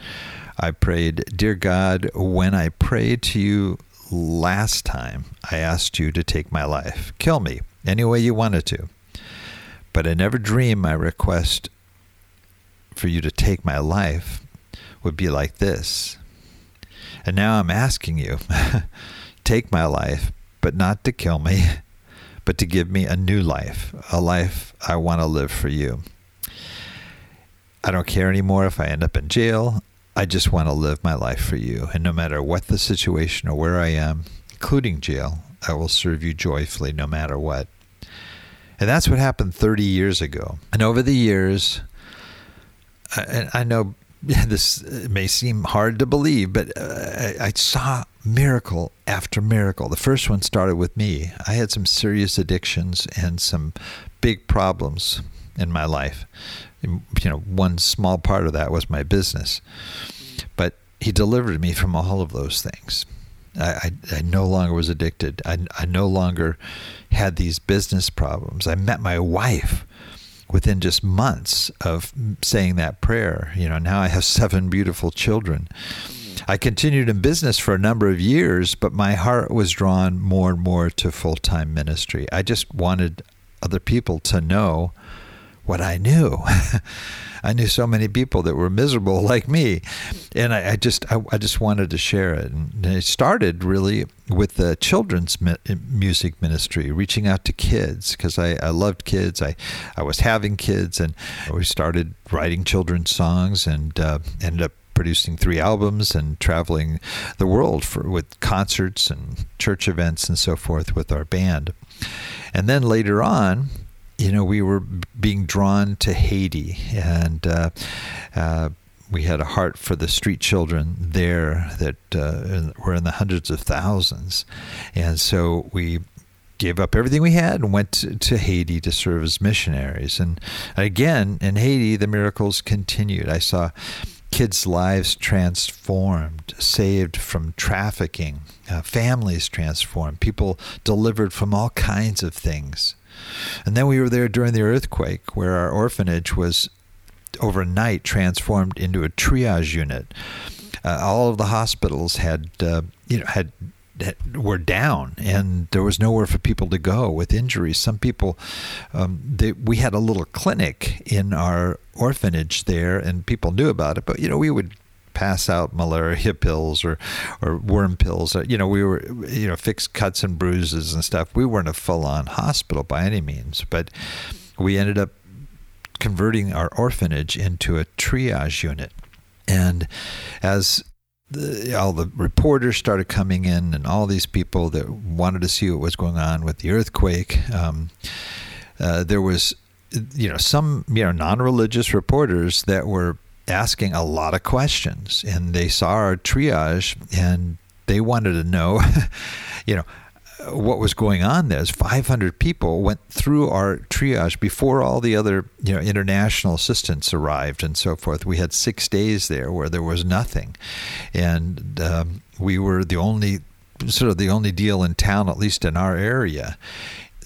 I 0.60 0.72
prayed, 0.72 1.26
Dear 1.36 1.56
God, 1.56 2.10
when 2.14 2.54
I 2.54 2.70
prayed 2.70 3.22
to 3.24 3.40
you 3.40 3.80
last 4.12 4.86
time, 4.86 5.26
I 5.50 5.58
asked 5.58 6.00
you 6.00 6.12
to 6.12 6.24
take 6.24 6.52
my 6.52 6.64
life. 6.64 7.14
Kill 7.18 7.40
me 7.40 7.62
any 7.86 8.04
way 8.04 8.20
you 8.20 8.34
wanted 8.34 8.66
to. 8.68 8.90
But 9.92 10.08
I 10.08 10.14
never 10.14 10.38
dreamed 10.38 10.82
my 10.82 10.94
request 10.94 11.70
for 12.96 13.08
you 13.08 13.22
to 13.22 13.32
take 13.32 13.66
my 13.66 13.80
life 13.80 14.42
would 15.04 15.18
be 15.18 15.30
like 15.30 15.58
this. 15.58 16.18
And 17.26 17.36
now 17.36 17.60
I'm 17.60 17.70
asking 17.70 18.18
you, 18.18 18.38
take 19.44 19.72
my 19.72 19.86
life, 19.86 20.32
but 20.62 20.76
not 20.76 21.04
to 21.04 21.12
kill 21.12 21.40
me, 21.40 21.66
but 22.46 22.58
to 22.58 22.66
give 22.66 22.90
me 22.90 23.06
a 23.06 23.16
new 23.16 23.42
life, 23.42 23.94
a 24.12 24.20
life 24.20 24.74
I 24.88 24.96
want 24.96 25.22
to 25.22 25.26
live 25.26 25.52
for 25.52 25.70
you. 25.70 26.04
I 27.84 27.92
don't 27.92 28.08
care 28.08 28.30
anymore 28.30 28.66
if 28.66 28.80
I 28.80 28.86
end 28.86 29.04
up 29.04 29.18
in 29.18 29.28
jail. 29.28 29.84
I 30.16 30.26
just 30.26 30.52
want 30.52 30.68
to 30.68 30.74
live 30.74 31.04
my 31.04 31.16
life 31.16 31.44
for 31.44 31.56
you. 31.56 31.90
And 31.94 32.04
no 32.04 32.14
matter 32.14 32.42
what 32.42 32.68
the 32.68 32.78
situation 32.78 33.50
or 33.50 33.56
where 33.56 33.80
I 33.80 33.88
am, 33.88 34.26
including 34.52 35.02
jail, 35.02 35.40
I 35.68 35.74
will 35.74 35.88
serve 35.88 36.24
you 36.24 36.34
joyfully 36.34 36.94
no 36.94 37.08
matter 37.08 37.38
what. 37.38 37.68
And 38.80 38.90
that's 38.90 39.08
what 39.08 39.20
happened 39.20 39.56
30 39.56 39.84
years 39.84 40.22
ago. 40.22 40.60
And 40.72 40.82
over 40.82 41.02
the 41.02 41.16
years, 41.16 41.82
I, 43.16 43.50
I 43.54 43.64
know 43.64 43.96
this 44.24 44.84
may 45.10 45.28
seem 45.28 45.64
hard 45.64 46.00
to 46.00 46.06
believe, 46.06 46.54
but 46.54 46.78
uh, 46.78 47.34
I, 47.40 47.48
I 47.48 47.52
saw 47.56 48.04
miracle 48.24 48.92
after 49.08 49.42
miracle. 49.42 49.90
The 49.90 49.96
first 49.96 50.30
one 50.30 50.42
started 50.42 50.76
with 50.76 50.96
me. 50.96 51.32
I 51.48 51.54
had 51.54 51.72
some 51.72 51.86
serious 51.86 52.38
addictions 52.38 53.08
and 53.18 53.42
some 53.42 53.74
big 54.22 54.48
problems 54.48 55.22
in 55.58 55.72
my 55.72 55.86
life 55.86 56.26
you 56.84 57.30
know, 57.30 57.38
one 57.38 57.78
small 57.78 58.18
part 58.18 58.46
of 58.46 58.54
that 58.54 58.72
was 58.72 58.90
my 58.90 59.04
business. 59.04 59.62
But 60.56 60.78
he 61.00 61.12
delivered 61.12 61.62
me 61.62 61.74
from 61.74 61.96
all 61.96 62.22
of 62.22 62.32
those 62.32 62.62
things. 62.62 63.06
I, 63.60 63.72
I, 63.72 63.92
I, 64.18 64.22
no 64.22 64.46
longer 64.46 64.74
was 64.74 64.90
addicted. 64.90 65.42
I, 65.46 65.60
I 65.78 65.86
no 65.86 66.08
longer 66.08 66.58
had 67.12 67.36
these 67.36 67.60
business 67.60 68.10
problems. 68.10 68.68
I 68.68 68.76
met 68.76 69.00
my 69.00 69.20
wife 69.20 69.86
within 70.52 70.80
just 70.80 71.04
months 71.04 71.72
of 71.82 72.12
saying 72.42 72.76
that 72.76 73.02
prayer. 73.02 73.54
You 73.56 73.70
know, 73.70 73.78
now 73.78 74.02
I 74.02 74.08
have 74.08 74.26
seven 74.26 74.70
beautiful 74.70 75.12
children. 75.12 75.68
I 76.48 76.58
continued 76.58 77.08
in 77.08 77.22
business 77.22 77.58
for 77.58 77.74
a 77.74 77.80
number 77.80 78.10
of 78.10 78.20
years, 78.20 78.76
but 78.76 78.92
my 78.92 79.14
heart 79.14 79.52
was 79.52 79.72
drawn 79.72 80.20
more 80.20 80.50
and 80.50 80.60
more 80.60 80.90
to 80.90 81.12
full 81.12 81.36
time 81.36 81.74
ministry. 81.74 82.28
I 82.32 82.42
just 82.42 82.74
wanted 82.74 83.22
other 83.62 83.80
people 83.80 84.20
to 84.20 84.42
know 84.42 84.92
what 85.66 85.82
I 85.82 85.98
knew. 85.98 86.38
I 87.46 87.52
knew 87.52 87.68
so 87.68 87.86
many 87.86 88.08
people 88.08 88.42
that 88.44 88.56
were 88.56 88.70
miserable 88.70 89.22
like 89.34 89.48
me, 89.48 89.82
and 90.34 90.54
I, 90.54 90.72
I 90.72 90.76
just 90.78 91.12
I, 91.12 91.22
I, 91.32 91.38
just 91.38 91.60
wanted 91.60 91.90
to 91.90 91.98
share 91.98 92.34
it. 92.34 92.52
And 92.52 92.86
it 92.86 93.04
started 93.04 93.64
really 93.66 94.06
with 94.30 94.56
the 94.56 94.78
children's 94.78 95.38
music 95.90 96.42
ministry, 96.42 96.90
reaching 96.92 97.28
out 97.28 97.44
to 97.46 97.54
kids 97.54 98.16
because 98.16 98.40
I, 98.40 98.56
I 98.66 98.70
loved 98.70 99.04
kids. 99.04 99.42
I 99.42 99.56
I 99.98 100.04
was 100.04 100.22
having 100.22 100.56
kids, 100.56 101.02
and 101.02 101.14
we 101.54 101.66
started 101.66 102.14
writing 102.32 102.64
children's 102.64 103.14
songs, 103.14 103.68
and 103.68 104.00
uh, 104.00 104.20
ended 104.42 104.62
up 104.62 104.72
producing 104.94 105.36
three 105.36 105.60
albums 105.60 106.16
and 106.16 106.40
traveling 106.40 107.00
the 107.40 107.48
world 107.48 107.84
for 107.84 108.10
with 108.10 108.40
concerts 108.40 109.10
and 109.10 109.46
church 109.58 109.88
events 109.88 110.30
and 110.30 110.38
so 110.38 110.56
forth 110.56 110.96
with 110.96 111.12
our 111.12 111.26
band. 111.26 111.74
And 112.54 112.70
then 112.70 112.84
later 112.84 113.24
on, 113.24 113.70
you 114.18 114.32
know, 114.32 114.44
we 114.44 114.62
were 114.62 114.80
being 115.20 115.46
drawn 115.46 115.96
to 115.98 116.14
Haiti, 116.14 116.78
and 116.94 117.46
uh, 117.46 117.70
uh, 118.36 118.70
we 119.12 119.24
had 119.24 119.40
a 119.40 119.46
heart 119.46 119.78
for 119.78 119.96
the 119.96 120.08
street 120.08 120.40
children 120.40 120.96
there 121.00 121.72
that 121.80 121.96
uh, 122.16 122.72
were 122.86 122.94
in 122.94 123.04
the 123.04 123.12
hundreds 123.12 123.50
of 123.50 123.60
thousands, 123.60 124.46
and 124.96 125.20
so 125.20 125.70
we 125.74 126.00
gave 126.58 126.80
up 126.80 126.96
everything 126.96 127.22
we 127.22 127.32
had 127.32 127.62
and 127.62 127.74
went 127.74 127.92
to, 127.92 128.16
to, 128.16 128.38
Haiti 128.38 128.80
to 128.80 128.92
serve 128.92 129.24
as 129.24 129.42
missionaries. 129.42 130.20
And 130.20 130.40
again, 130.78 131.38
in 131.42 131.58
Haiti, 131.58 131.98
the 131.98 132.08
miracles 132.08 132.62
continued. 132.62 133.28
I 133.28 133.40
saw 133.40 133.72
kids' 134.32 134.66
lives 134.66 135.16
transformed, 135.16 136.54
saved 136.58 137.18
from 137.18 137.54
trafficking, 137.58 138.42
uh, 138.70 138.82
families 138.82 139.48
transformed, 139.48 140.20
people 140.22 140.58
delivered 140.84 141.34
from 141.34 141.54
all 141.54 141.70
kinds 141.72 142.24
of 142.24 142.34
things. 142.34 142.96
And 143.66 143.76
then 143.76 143.88
we 143.88 144.00
were 144.00 144.10
there 144.10 144.28
during 144.28 144.54
the 144.54 144.62
earthquake, 144.62 145.36
where 145.36 145.54
our 145.54 145.70
orphanage 145.70 146.36
was 146.36 146.70
overnight 147.40 148.04
transformed 148.04 148.78
into 148.78 149.04
a 149.04 149.10
triage 149.10 149.74
unit. 149.74 150.14
Uh, 150.84 151.00
all 151.02 151.30
of 151.30 151.38
the 151.38 151.46
hospitals 151.46 152.18
had, 152.18 152.50
uh, 152.60 152.82
you 153.08 153.20
know, 153.20 153.26
had 153.26 153.52
were 154.34 154.58
down 154.58 155.14
and 155.18 155.68
there 155.72 155.84
was 155.84 156.00
nowhere 156.00 156.26
for 156.26 156.40
people 156.40 156.68
to 156.68 156.78
go 156.78 157.12
with 157.12 157.34
injuries. 157.34 157.78
Some 157.78 158.00
people, 158.00 158.38
um, 158.92 159.22
they, 159.24 159.52
we 159.52 159.78
had 159.78 159.94
a 159.94 160.00
little 160.00 160.26
clinic 160.26 161.02
in 161.06 161.34
our 161.34 161.80
orphanage 161.94 162.66
there 162.66 162.98
and 162.98 163.26
people 163.26 163.52
knew 163.52 163.70
about 163.70 163.98
it, 163.98 164.06
but 164.06 164.20
you 164.20 164.28
know, 164.28 164.38
we 164.38 164.50
would 164.50 164.74
pass 165.14 165.50
out 165.50 165.74
malaria 165.74 166.34
pills 166.40 166.84
or, 166.84 166.98
or 167.42 167.58
worm 167.58 167.98
pills. 167.98 168.36
You 168.48 168.58
know, 168.58 168.68
we 168.68 168.84
were, 168.84 169.04
you 169.28 169.48
know, 169.48 169.56
fixed 169.56 169.94
cuts 169.94 170.24
and 170.24 170.38
bruises 170.38 170.94
and 170.94 171.04
stuff. 171.04 171.36
We 171.36 171.46
weren't 171.46 171.68
a 171.68 171.74
full 171.74 172.06
on 172.06 172.28
hospital 172.28 172.84
by 172.84 173.04
any 173.04 173.22
means, 173.22 173.66
but 173.70 173.90
we 174.58 174.78
ended 174.78 174.98
up 174.98 175.12
converting 176.00 176.54
our 176.54 176.70
orphanage 176.78 177.38
into 177.38 177.78
a 177.78 177.86
triage 177.98 178.64
unit. 178.64 178.92
And 179.48 179.88
as 180.42 180.84
the, 181.34 181.76
all 181.76 181.94
the 181.94 182.12
reporters 182.16 182.78
started 182.78 183.08
coming 183.08 183.46
in, 183.46 183.74
and 183.74 183.86
all 183.86 184.08
these 184.08 184.26
people 184.26 184.70
that 184.72 184.90
wanted 184.90 185.42
to 185.42 185.50
see 185.50 185.70
what 185.70 185.80
was 185.80 185.96
going 185.96 186.18
on 186.18 186.46
with 186.46 186.60
the 186.60 186.72
earthquake. 186.72 187.40
Um, 187.52 187.90
uh, 188.80 189.04
there 189.04 189.22
was, 189.22 189.56
you 190.16 190.30
know, 190.30 190.38
some 190.38 190.86
you 190.88 191.04
know 191.04 191.12
non-religious 191.12 191.94
reporters 191.94 192.64
that 192.64 192.88
were 192.88 193.18
asking 193.48 193.94
a 193.94 194.04
lot 194.04 194.34
of 194.34 194.44
questions, 194.44 195.24
and 195.28 195.54
they 195.54 195.68
saw 195.68 195.90
our 195.90 196.18
triage, 196.18 196.96
and 197.18 197.58
they 197.86 198.00
wanted 198.00 198.34
to 198.34 198.44
know, 198.44 198.82
you 199.66 199.76
know, 199.76 199.84
what 200.52 200.80
was 200.80 200.94
going 200.94 201.24
on 201.24 201.48
there. 201.48 201.60
Is 201.60 201.72
500 201.72 202.40
people 202.40 202.82
went 202.82 203.00
through 203.10 203.50
our 203.50 203.78
triage 203.90 204.40
before 204.40 204.82
all 204.82 205.00
the 205.00 205.16
other 205.16 205.46
you 205.64 205.74
know 205.74 205.80
international 205.80 206.56
assistants 206.56 207.14
arrived 207.14 207.64
and 207.64 207.78
so 207.78 207.96
forth. 207.96 208.26
We 208.26 208.38
had 208.38 208.54
six 208.54 208.88
days 208.88 209.28
there 209.28 209.52
where 209.52 209.70
there 209.70 209.84
was 209.84 210.04
nothing. 210.04 210.56
And 211.14 211.80
um, 211.80 212.22
we 212.40 212.58
were 212.58 212.84
the 212.84 212.98
only 212.98 213.40
sort 213.88 214.12
of 214.12 214.18
the 214.18 214.30
only 214.30 214.52
deal 214.52 214.84
in 214.84 214.96
town 214.96 215.30
at 215.30 215.38
least 215.38 215.66
in 215.66 215.78
our 215.78 215.96
area. 215.96 216.58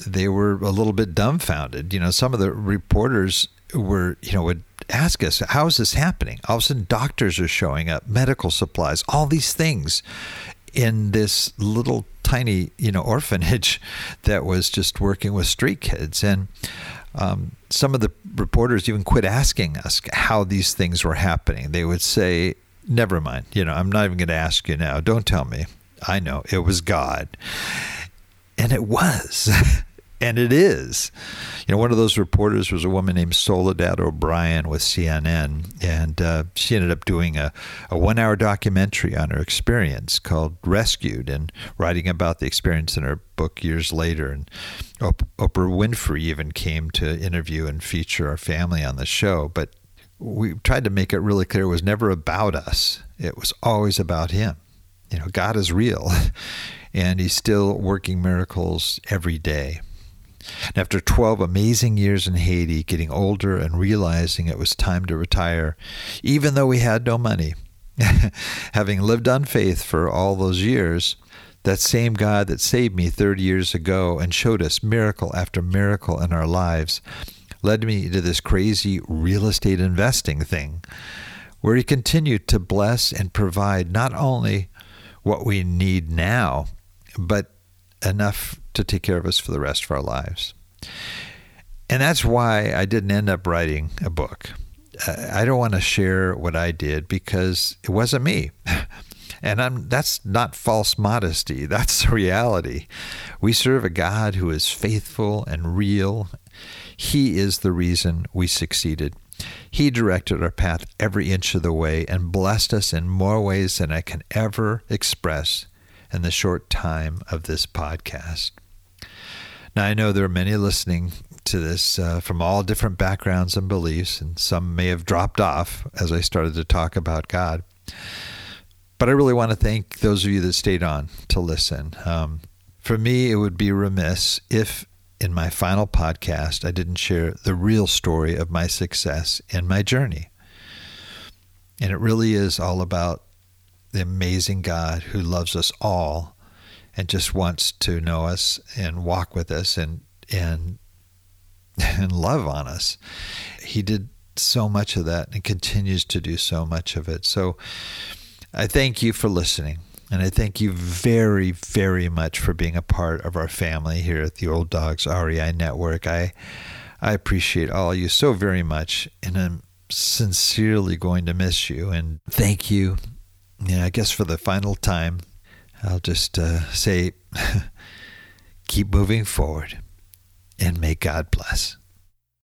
They 0.05 0.27
were 0.27 0.53
a 0.53 0.69
little 0.69 0.93
bit 0.93 1.15
dumbfounded. 1.15 1.93
You 1.93 1.99
know 1.99 2.11
some 2.11 2.33
of 2.33 2.39
the 2.39 2.51
reporters 2.51 3.47
were 3.73 4.17
you 4.21 4.33
know 4.33 4.43
would 4.43 4.63
ask 4.89 5.23
us 5.23 5.39
how 5.49 5.67
is 5.67 5.77
this 5.77 5.93
happening 5.95 6.39
all 6.47 6.57
of 6.57 6.61
a 6.61 6.65
sudden 6.65 6.85
doctors 6.87 7.39
are 7.39 7.47
showing 7.47 7.89
up 7.89 8.07
medical 8.07 8.49
supplies 8.49 9.03
all 9.09 9.25
these 9.25 9.53
things 9.53 10.01
in 10.73 11.11
this 11.11 11.51
little 11.57 12.05
tiny, 12.27 12.71
you 12.77 12.91
know, 12.91 13.01
orphanage 13.15 13.81
that 14.23 14.45
was 14.45 14.69
just 14.69 15.01
working 15.01 15.33
with 15.33 15.47
street 15.47 15.81
kids. 15.81 16.23
And 16.23 16.47
um, 17.15 17.53
some 17.69 17.93
of 17.95 17.99
the 17.99 18.11
reporters 18.35 18.87
even 18.87 19.03
quit 19.03 19.25
asking 19.25 19.77
us 19.77 20.01
how 20.13 20.43
these 20.43 20.73
things 20.73 21.03
were 21.03 21.15
happening. 21.15 21.71
They 21.71 21.83
would 21.83 22.01
say, 22.01 22.55
"Never 22.87 23.19
mind. 23.19 23.45
You 23.53 23.65
know, 23.65 23.73
I'm 23.73 23.91
not 23.91 24.05
even 24.05 24.17
going 24.17 24.27
to 24.27 24.33
ask 24.33 24.69
you 24.69 24.77
now. 24.77 24.99
Don't 24.99 25.25
tell 25.25 25.45
me. 25.45 25.65
I 26.07 26.19
know 26.19 26.43
it 26.51 26.59
was 26.59 26.81
God." 26.81 27.35
And 28.59 28.71
it 28.71 28.85
was. 28.85 29.49
and 30.19 30.39
it 30.39 30.51
is. 30.51 31.11
You 31.67 31.73
know, 31.73 31.77
one 31.77 31.91
of 31.91 31.97
those 31.97 32.17
reporters 32.17 32.71
was 32.71 32.83
a 32.83 32.89
woman 32.89 33.15
named 33.15 33.35
Soledad 33.35 33.99
O'Brien 33.99 34.67
with 34.67 34.81
CNN, 34.81 35.83
and 35.83 36.21
uh, 36.21 36.43
she 36.55 36.75
ended 36.75 36.91
up 36.91 37.05
doing 37.05 37.37
a, 37.37 37.53
a 37.89 37.97
one 37.97 38.17
hour 38.17 38.35
documentary 38.35 39.15
on 39.15 39.29
her 39.29 39.39
experience 39.39 40.19
called 40.19 40.57
Rescued 40.63 41.29
and 41.29 41.51
writing 41.77 42.07
about 42.07 42.39
the 42.39 42.47
experience 42.47 42.97
in 42.97 43.03
her 43.03 43.17
book 43.35 43.63
years 43.63 43.93
later. 43.93 44.31
And 44.31 44.49
Oprah 44.99 45.27
Winfrey 45.37 46.21
even 46.21 46.51
came 46.51 46.89
to 46.91 47.19
interview 47.19 47.67
and 47.67 47.83
feature 47.83 48.27
our 48.29 48.37
family 48.37 48.83
on 48.83 48.95
the 48.95 49.05
show. 49.05 49.49
But 49.49 49.75
we 50.19 50.55
tried 50.63 50.83
to 50.85 50.89
make 50.89 51.13
it 51.13 51.19
really 51.19 51.45
clear 51.45 51.63
it 51.63 51.67
was 51.67 51.83
never 51.83 52.09
about 52.09 52.55
us, 52.55 53.03
it 53.19 53.37
was 53.37 53.53
always 53.61 53.99
about 53.99 54.31
Him. 54.31 54.55
You 55.11 55.19
know, 55.19 55.27
God 55.31 55.55
is 55.55 55.71
real, 55.71 56.11
and 56.93 57.19
He's 57.19 57.35
still 57.35 57.77
working 57.77 58.21
miracles 58.21 58.99
every 59.09 59.37
day. 59.37 59.81
And 60.67 60.77
after 60.77 60.99
12 60.99 61.41
amazing 61.41 61.97
years 61.97 62.27
in 62.27 62.35
Haiti, 62.35 62.83
getting 62.83 63.11
older 63.11 63.57
and 63.57 63.79
realizing 63.79 64.47
it 64.47 64.57
was 64.57 64.75
time 64.75 65.05
to 65.05 65.17
retire, 65.17 65.77
even 66.23 66.53
though 66.53 66.67
we 66.67 66.79
had 66.79 67.05
no 67.05 67.17
money, 67.17 67.53
having 68.73 69.01
lived 69.01 69.27
on 69.27 69.45
faith 69.45 69.83
for 69.83 70.09
all 70.09 70.35
those 70.35 70.61
years, 70.61 71.15
that 71.63 71.79
same 71.79 72.13
God 72.13 72.47
that 72.47 72.61
saved 72.61 72.95
me 72.95 73.09
30 73.09 73.41
years 73.43 73.73
ago 73.73 74.19
and 74.19 74.33
showed 74.33 74.61
us 74.61 74.83
miracle 74.83 75.35
after 75.35 75.61
miracle 75.61 76.19
in 76.21 76.31
our 76.31 76.47
lives 76.47 77.01
led 77.61 77.83
me 77.83 78.09
to 78.09 78.21
this 78.21 78.39
crazy 78.39 79.01
real 79.07 79.47
estate 79.47 79.79
investing 79.79 80.41
thing 80.41 80.83
where 81.61 81.75
he 81.75 81.83
continued 81.83 82.47
to 82.47 82.59
bless 82.59 83.11
and 83.11 83.33
provide 83.33 83.91
not 83.91 84.13
only 84.13 84.69
what 85.23 85.45
we 85.45 85.63
need 85.63 86.09
now, 86.09 86.67
but 87.17 87.51
enough 88.07 88.59
to 88.73 88.83
take 88.83 89.03
care 89.03 89.17
of 89.17 89.25
us 89.25 89.39
for 89.39 89.51
the 89.51 89.59
rest 89.59 89.85
of 89.85 89.91
our 89.91 90.01
lives. 90.01 90.53
And 91.89 92.01
that's 92.01 92.25
why 92.25 92.73
I 92.73 92.85
didn't 92.85 93.11
end 93.11 93.29
up 93.29 93.47
writing 93.47 93.91
a 94.03 94.09
book. 94.09 94.51
I 95.31 95.45
don't 95.45 95.59
want 95.59 95.73
to 95.73 95.81
share 95.81 96.35
what 96.35 96.55
I 96.55 96.71
did 96.71 97.07
because 97.07 97.77
it 97.83 97.89
wasn't 97.89 98.23
me. 98.23 98.51
And 99.41 99.61
I'm, 99.61 99.87
that's 99.87 100.25
not 100.25 100.55
false 100.55 100.97
modesty, 100.97 101.65
that's 101.67 102.03
the 102.03 102.09
reality. 102.09 102.87
We 103.39 103.53
serve 103.53 103.85
a 103.85 103.89
God 103.89 104.35
who 104.35 104.49
is 104.49 104.71
faithful 104.71 105.45
and 105.45 105.77
real. 105.77 106.29
He 106.95 107.37
is 107.37 107.59
the 107.59 107.71
reason 107.71 108.25
we 108.33 108.47
succeeded. 108.47 109.13
He 109.69 109.91
directed 109.91 110.41
our 110.41 110.51
path 110.51 110.85
every 110.99 111.31
inch 111.31 111.53
of 111.53 111.61
the 111.61 111.71
way 111.71 112.05
and 112.07 112.31
blessed 112.31 112.73
us 112.73 112.93
in 112.93 113.07
more 113.07 113.39
ways 113.39 113.77
than 113.77 113.91
I 113.91 114.01
can 114.01 114.23
ever 114.31 114.83
express 114.89 115.67
in 116.11 116.21
the 116.21 116.31
short 116.31 116.69
time 116.69 117.21
of 117.29 117.43
this 117.43 117.65
podcast. 117.65 118.51
Now, 119.75 119.85
I 119.85 119.93
know 119.93 120.11
there 120.11 120.25
are 120.25 120.29
many 120.29 120.55
listening 120.55 121.11
to 121.45 121.59
this 121.59 121.99
uh, 121.99 122.19
from 122.19 122.41
all 122.41 122.63
different 122.63 122.97
backgrounds 122.97 123.55
and 123.55 123.67
beliefs, 123.67 124.21
and 124.21 124.39
some 124.39 124.75
may 124.75 124.87
have 124.87 125.05
dropped 125.05 125.39
off 125.39 125.87
as 125.99 126.11
I 126.11 126.21
started 126.21 126.55
to 126.55 126.63
talk 126.63 126.95
about 126.95 127.27
God. 127.27 127.63
But 128.97 129.09
I 129.09 129.11
really 129.11 129.33
want 129.33 129.51
to 129.51 129.55
thank 129.55 129.99
those 129.99 130.25
of 130.25 130.31
you 130.31 130.41
that 130.41 130.53
stayed 130.53 130.81
on 130.81 131.09
to 131.27 131.39
listen. 131.39 131.93
Um, 132.05 132.41
for 132.79 132.97
me, 132.97 133.31
it 133.31 133.35
would 133.35 133.57
be 133.57 133.71
remiss 133.71 134.39
if 134.49 134.85
in 135.19 135.33
my 135.33 135.49
final 135.49 135.87
podcast 135.87 136.65
I 136.65 136.71
didn't 136.71 136.95
share 136.95 137.31
the 137.31 137.55
real 137.55 137.85
story 137.85 138.35
of 138.35 138.49
my 138.49 138.67
success 138.67 139.41
and 139.51 139.67
my 139.67 139.83
journey. 139.83 140.31
And 141.79 141.91
it 141.91 141.99
really 141.99 142.33
is 142.33 142.59
all 142.59 142.81
about 142.81 143.23
the 143.97 144.03
amazing 144.03 144.61
God 144.61 145.01
who 145.01 145.19
loves 145.19 145.55
us 145.55 145.71
all 145.81 146.35
and 146.95 147.09
just 147.09 147.33
wants 147.33 147.71
to 147.71 147.99
know 147.99 148.25
us 148.25 148.59
and 148.77 149.03
walk 149.03 149.35
with 149.35 149.51
us 149.51 149.77
and 149.77 150.01
and 150.31 150.77
and 151.81 152.11
love 152.11 152.47
on 152.47 152.67
us. 152.67 152.97
He 153.61 153.81
did 153.81 154.09
so 154.35 154.69
much 154.69 154.95
of 154.95 155.05
that 155.05 155.29
and 155.33 155.43
continues 155.43 156.05
to 156.05 156.21
do 156.21 156.37
so 156.37 156.65
much 156.65 156.95
of 156.95 157.07
it. 157.07 157.25
So 157.25 157.57
I 158.53 158.67
thank 158.67 159.01
you 159.01 159.13
for 159.13 159.29
listening. 159.29 159.79
And 160.11 160.21
I 160.21 160.29
thank 160.29 160.61
you 160.61 160.71
very, 160.71 161.51
very 161.51 162.07
much 162.07 162.39
for 162.39 162.53
being 162.53 162.77
a 162.77 162.81
part 162.81 163.25
of 163.25 163.35
our 163.35 163.49
family 163.49 164.01
here 164.01 164.21
at 164.21 164.35
the 164.35 164.47
Old 164.47 164.69
Dogs 164.69 165.05
REI 165.05 165.53
Network. 165.53 166.07
I 166.07 166.33
I 167.01 167.13
appreciate 167.13 167.69
all 167.69 167.93
you 167.93 168.09
so 168.09 168.33
very 168.33 168.63
much 168.63 169.09
and 169.23 169.37
I'm 169.37 169.63
sincerely 169.89 170.97
going 170.97 171.25
to 171.25 171.33
miss 171.33 171.69
you. 171.69 171.89
And 171.89 172.19
thank 172.29 172.69
you, 172.69 172.97
yeah, 173.65 173.85
I 173.85 173.89
guess 173.89 174.11
for 174.11 174.23
the 174.23 174.37
final 174.37 174.75
time, 174.75 175.19
I'll 175.83 175.99
just 175.99 176.37
uh, 176.37 176.61
say 176.71 177.13
keep 178.67 178.93
moving 178.93 179.25
forward 179.25 179.79
and 180.59 180.79
may 180.79 180.95
God 180.95 181.31
bless. 181.31 181.77